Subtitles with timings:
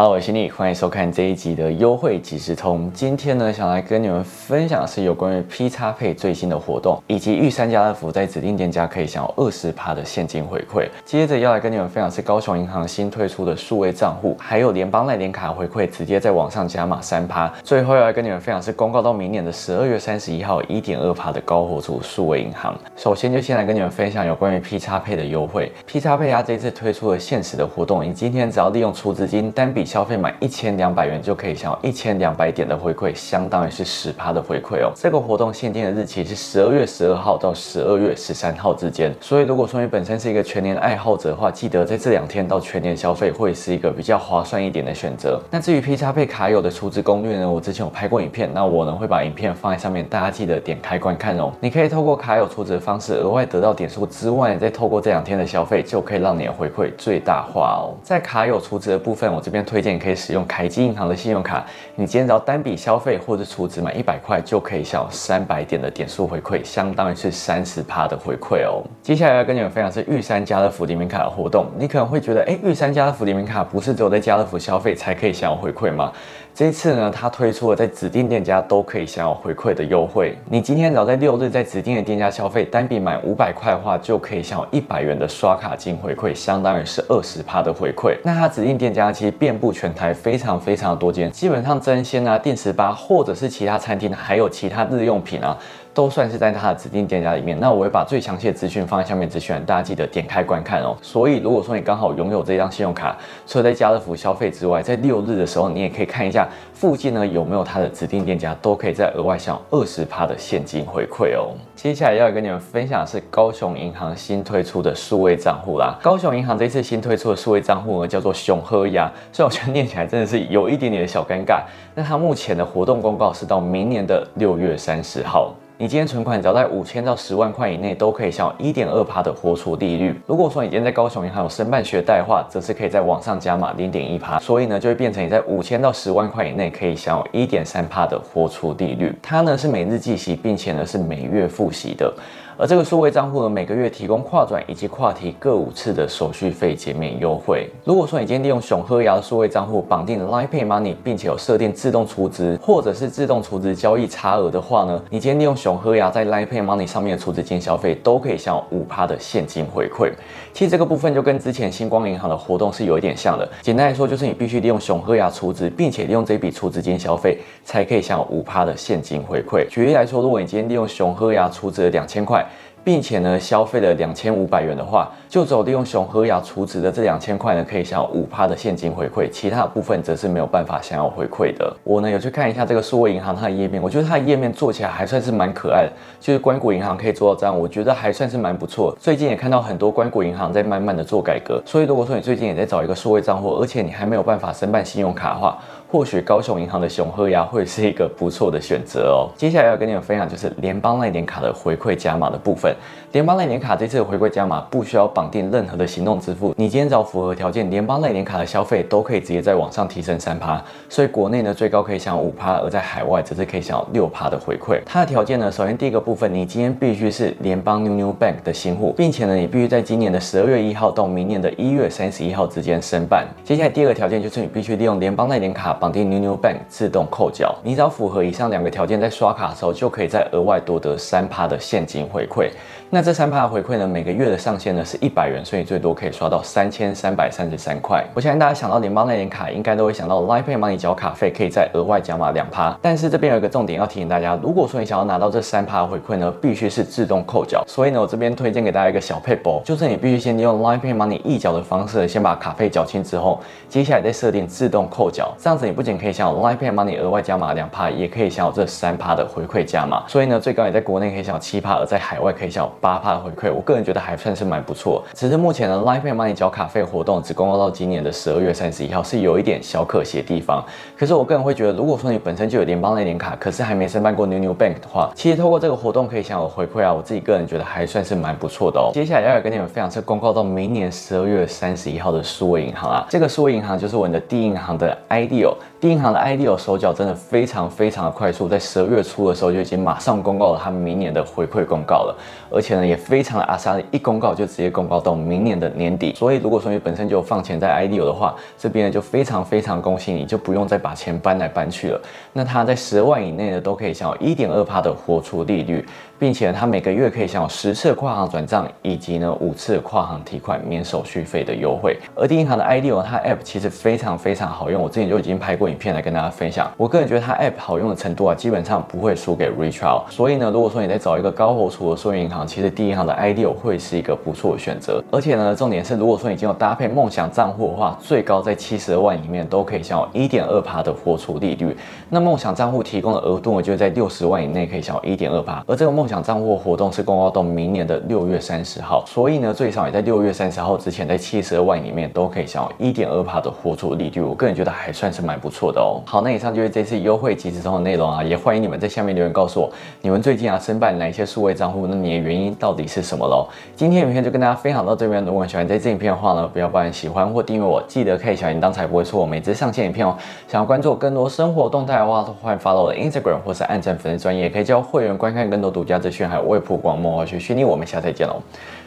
[0.00, 2.90] 好我是心欢迎收看这一集的优惠即时通。
[2.94, 10.88] 今天呢，想来跟你们分享的是有关于 P 叉配最新的活动，以及玉山家乐福在指定店家可以享有二十趴的现金回馈。
[11.04, 17.52] 接着要来跟你们分享是高雄银行新推出的数位账户，还有联邦赖点卡回馈，直接在网上加码三趴。
[17.62, 22.74] 最后要来跟你们分享是公告到明年的十二月三十一号一点二趴的高活储数位银行。
[22.96, 25.70] 首先就先来跟你们分享有关于 P 叉配的优惠。
[25.84, 34.92] P 叉配它这次推出了限时的活动，你今天只要利用储资金单笔消费满一千两百元就可以享有一千两百点的回馈，相当于是十趴的回馈哦。
[34.94, 45.40] 这个活动限定的日期是十二月十二号到十二月十三号之间，所以如果说你本身是一个全年爱好者的话，记得在这两天到全年消费会是一个比较划算一点的选择。
[45.50, 51.50] 那至于 P 叉配卡友的储值攻略呢，我之前有拍过影片，那我呢会把影片放在上面，大家记得点开观看哦。
[51.58, 57.98] 你可以透过卡友储值的方式额外得到点数之外，再透过这两天的消费，就可以让你的回馈最大化哦。
[58.04, 61.64] 在卡友储值的部分，我这边推荐可以使用凯基银行的信用卡，
[61.94, 68.82] 你今天只要单笔消费或者储值满一百块，就可以享有三百点的点数回馈，相当于是三十趴的回馈哦。
[69.02, 76.12] 接下来要跟你们分享是玉山家乐福联名卡的活动，你可能会觉得，哎，玉山家乐福联名卡不是只有在家乐福消费才可以享有回馈吗？
[76.54, 80.36] 这次呢，它推出了在指定店家都可以享有回馈的优惠。
[80.44, 88.14] 你今天只要在六日在指定的店家消费，单笔满五百块的话，就可以享有一百元的刷卡金回馈，相当于是二十趴的回馈。
[88.22, 95.56] 那它指定店家其实遍布全台，非常非常多间，基本上真鲜啊、电池吧，或者是其他餐厅，还有其他日用品啊。
[95.92, 97.58] 都算是在它的指定店家里面。
[97.58, 100.96] 那我会把最详细的资讯放在下面资讯，大家记得点开观看哦。
[101.02, 103.16] 所以如果说你刚好拥有这张信用卡，
[103.46, 111.52] 除了在家乐福消费之外，在六日的时候，你也可以看一下附近呢有没有它的指定店家，都可以再额外享二十趴的现金回馈哦。
[111.74, 115.98] 接下来要跟你们分享的是高雄银行新推出的数位账户啦。
[116.02, 121.62] 高雄银行这次新推出的数位账户呢，叫做熊喝鸭，所以我觉得念起来真的是有一点点的小尴尬。
[121.94, 125.52] 那它目前的活动公告是到明年的六月三十号。
[125.80, 130.14] 你今天存款只要在五千到十万块以内，都可以享有一点二趴的活出利率。
[130.26, 139.10] 如果说你今天在高雄银行有申办学贷的话，则是可以在网上加码零点一趴，所以呢就会变成你在五千到十万块以内可以享有一点三趴的活出利率。
[139.22, 142.12] 它呢是每日计息，并且呢是每月付息的。
[142.60, 147.66] 而这个数位账户呢，每个月提供跨转以及跨提各五次的手续费减免优惠。
[147.86, 160.12] 如果说你今天利用熊喝牙的数位账户绑定 Line Pay Money，并且有设定自动储值或者是自动储值交易差额的话呢，你今天利用熊喝牙在 Line Pay Money 上面的储值金消费，都可以享有五趴的现金回馈。
[160.52, 163.48] 其实这个部分就跟之前星光银行的活动是有一点像的。
[163.62, 169.66] 简单来说，就是你必须利用熊喝牙储值，并且利用这笔储值金消费，才可以享有五趴的现金回馈。
[169.70, 172.46] 举例来说，如果你今天利用熊喝牙储值了两千块。
[172.82, 181.76] 并且呢，消费了两千五百元的话，就只有利用熊和牙储值的这两千块呢，可以享有五趴的现金回馈，其他的部分则是没有办法享有回馈的。
[181.84, 188.96] 我呢有去看一下这个数位银行它的页面，我觉得它的页面做起来还算是蛮可爱的，就是关谷银行可以做到这样，我觉得还算是蛮不错。
[188.98, 195.58] 最近也看到很多关谷银行在慢慢的做改革，所以如果说你最近也在找一个数位账户，而且你还没有办法申办信用卡的话，
[195.90, 199.26] 或许高雄银行的熊喝牙会是一个不错的选择哦。
[199.36, 202.72] 接下来要跟你们分享就是联邦赖年卡的回馈加码的部分。
[203.10, 210.62] 联邦赖年卡这次的回馈加码不需要绑定任何的行动支付，你今天只要符合条件，联邦赖年卡的消费都可以直接在网上提升三趴。
[210.88, 214.80] 所以国内呢最高可以享五趴，而在海外则是可以享六趴的回馈。
[214.86, 223.26] 它的条件呢，首先第一个部分，你今天必须是联邦 New New Bank 的新户，并且呢你必须在今年的十二月一号到明年的一月三十一号之间申办。
[223.42, 225.76] 接下来第二个条件就是你必须利用联邦赖年卡。
[225.80, 232.50] 绑定 New New Bank 自动扣缴，你只要符合以上两个条件，在刷卡的时候就可以再额外多得三趴的现金回馈。
[232.90, 238.04] 那这三趴的回馈呢，每个月的上限呢是一百元，所以最多可以刷到三千三百三十三块。
[238.14, 242.76] 我相信大家想到联邦那点卡，应该都会想到 Line Pay Money 缴卡费可以再额外加码两趴。
[242.82, 247.64] 但是这边有一个重点要提醒大家，如果说你想要拿到这三趴的回馈呢，必须是自动扣缴。
[247.66, 260.02] 所以呢，我这边推荐给大家一个小配包，就是你必须先利用 Line Pay Money 一缴的方式，先把卡费缴清之后，接下来再设定自动扣缴，这样子你不仅可以享有 LifePayMoney 额外加码两趴，也可以享有这三趴的回馈加码。
[260.08, 263.54] 所以呢，最高也在国内可以享有七趴，而在海外可以享有八趴的回馈。
[263.54, 270.60] 我个人觉得还算是蛮不错，只是目前呢，Line Pay Money 缴卡费活动只公告到今年的十二月三十一号，是有一点小可惜的地方。
[270.98, 278.90] 可是我个人会觉得，如果说你本身就有联邦那点卡，可是还没申办过 New New Bank 的话，其实透过这个活动可以享有回馈啊，我自己个人觉得还算是蛮不错的哦。
[278.92, 285.54] 接下来要跟你们分享是公告到明年十二月三十一号的数位银行啊，这个数位银行就是我们的第一银行的 IDEO。
[285.80, 292.16] 第一银行的 IDEO 手脚真的非常非常的快速，在十二月初的时候就已经马上公告了他们明年的回馈公告了，
[292.50, 296.14] 而且呢也非常的阿莎，一公告就直接公告到明年的年底。
[296.14, 302.00] 所以如果说你本身就有放钱在 IDEO 的话，这边呢就非常非常恭喜你，就不用再把钱搬来搬去了。
[302.32, 305.86] 那它在十万以内呢都可以享有一点二趴的活出利率。
[306.20, 311.96] 并且它每个月可以享有十次跨行转账，以及呢五次跨行提款免手续费的优惠。
[312.14, 316.70] 而第一银行的 IDEO 它 App 其实非常非常好用，我之前就已经拍拍过影片来跟大家分享。
[316.76, 320.08] 我个人觉得它 App 好用的程度啊，基本上不会输给 Retral。
[320.08, 325.02] 所以呢，如果说你在找一个高活储的收银银行，其实第一行的 IDEO 会是一个不错的选择。
[325.10, 331.76] 而且呢，重点是如果说已经有搭配梦想账户的话，最高在七十二万里面都可以享有一点二趴的活储利率。
[332.08, 335.64] 那梦想账户提供的额度呢，就是在六十万以内可以享有一点二趴。
[335.66, 346.02] 而这个梦想账户活动是公告到明年的六月三十号，所以呢，最少也在六月三十号之前，在七十二万里面都可以享有一点二帕的活储利率，我个人觉得还算是蛮不错的哦。
[346.04, 349.72] 好，那以上就是这次优惠即时通的内容啊，也欢迎你们在下面留言告诉我，
[350.02, 353.48] 你们最近啊申办哪一些数位账户，那你的原因到底是什么喽？
[353.74, 360.14] 今天影片就跟大家分享到这边，如果喜欢这支影片的话呢，不要忘了喜欢或订阅我，记得开小铃铛才不会错过每次上线影片哦。
[360.46, 367.12] 想要关注更多生活动态的话，都欢迎 follow 我的 Instagram 或是按赞粉丝专业，可以教会员观看更多独家资讯，还有未曝光梦。
[367.12, 368.36] 我去训练，我们下次再见喽，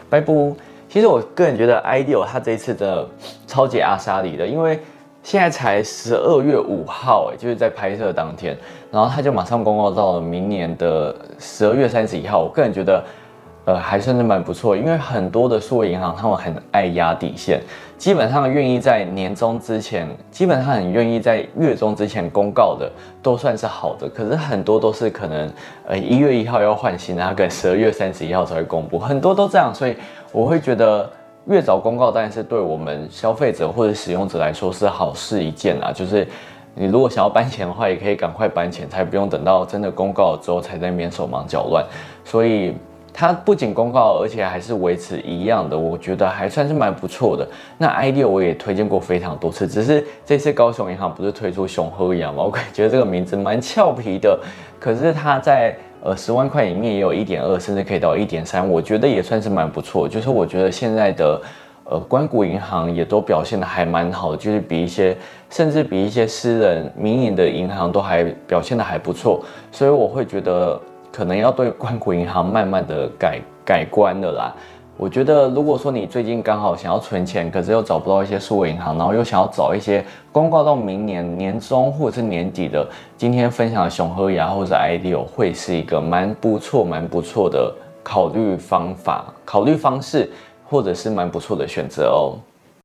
[0.10, 0.34] 拜拜。
[0.90, 3.08] 其实我个人觉得 IDEO 他这一次的
[3.48, 4.80] 超级阿莎里的，因为
[5.24, 8.56] 现在才十二月五号，哎，就是在拍摄当天，
[8.92, 12.40] 然后他就马上公告到了明年的十二月三十一号。
[12.40, 13.02] 我个人觉得，
[13.64, 17.62] 呃，还算是蛮不错，因为很多的数位银行他们很爱压底线。
[17.98, 22.92] 基本上愿意在年终之前，基本上很愿意在月中之前公告的，
[23.22, 24.10] 都算是好的。
[24.10, 25.50] 可是很多都是可能，
[25.88, 29.74] 呃，一月一号要换新，然后跟十二月三十一号才会公布，很多都这样。
[29.74, 29.96] 所以
[30.34, 31.10] 我会觉得
[31.46, 35.92] 越早公告，当然是对我们消费者或者使用者来说是好事一件啊。
[35.92, 36.28] 就是
[36.76, 41.86] 你如果想要搬钱的话，也可以赶快搬钱，才不用等到真的公告之后才在那边手忙脚乱。
[42.24, 42.76] 所以。
[43.16, 47.48] 它不仅公告，而且还是维持一样的，我觉得还算是蛮不错的。
[47.78, 52.42] 那 IDEO 我也推荐过非常多次，只是这次高雄银行不是推出熊喝羊吗？
[52.42, 54.40] 我感觉这个名字蛮俏皮的。
[54.80, 60.08] 可是它在呃十万块里面也有一点二，甚至可以到一点三，我觉得也算是蛮不错。
[60.08, 61.42] 就是我觉得现在的
[61.86, 65.18] 呃关谷银行也都表现的还蛮好的，就是比一些
[65.50, 70.80] 甚至比一些私人民营的银行都还表现的还不错，所以我会觉得。
[71.16, 74.52] 可能要对关谷银行慢慢的改改观的啦。
[74.96, 82.88] 我觉得，如果说你最近刚好想要存钱，可是又找不到一些数位银行，然后又想要找一些公告到明年年中或者是年底的，
[83.18, 87.74] 今天分享的熊和牙或者 IDO 会是一个蛮不错、蛮不错的
[88.04, 90.30] 考虑方法、考虑方式，
[90.70, 92.38] 或者是蛮不错的选择哦。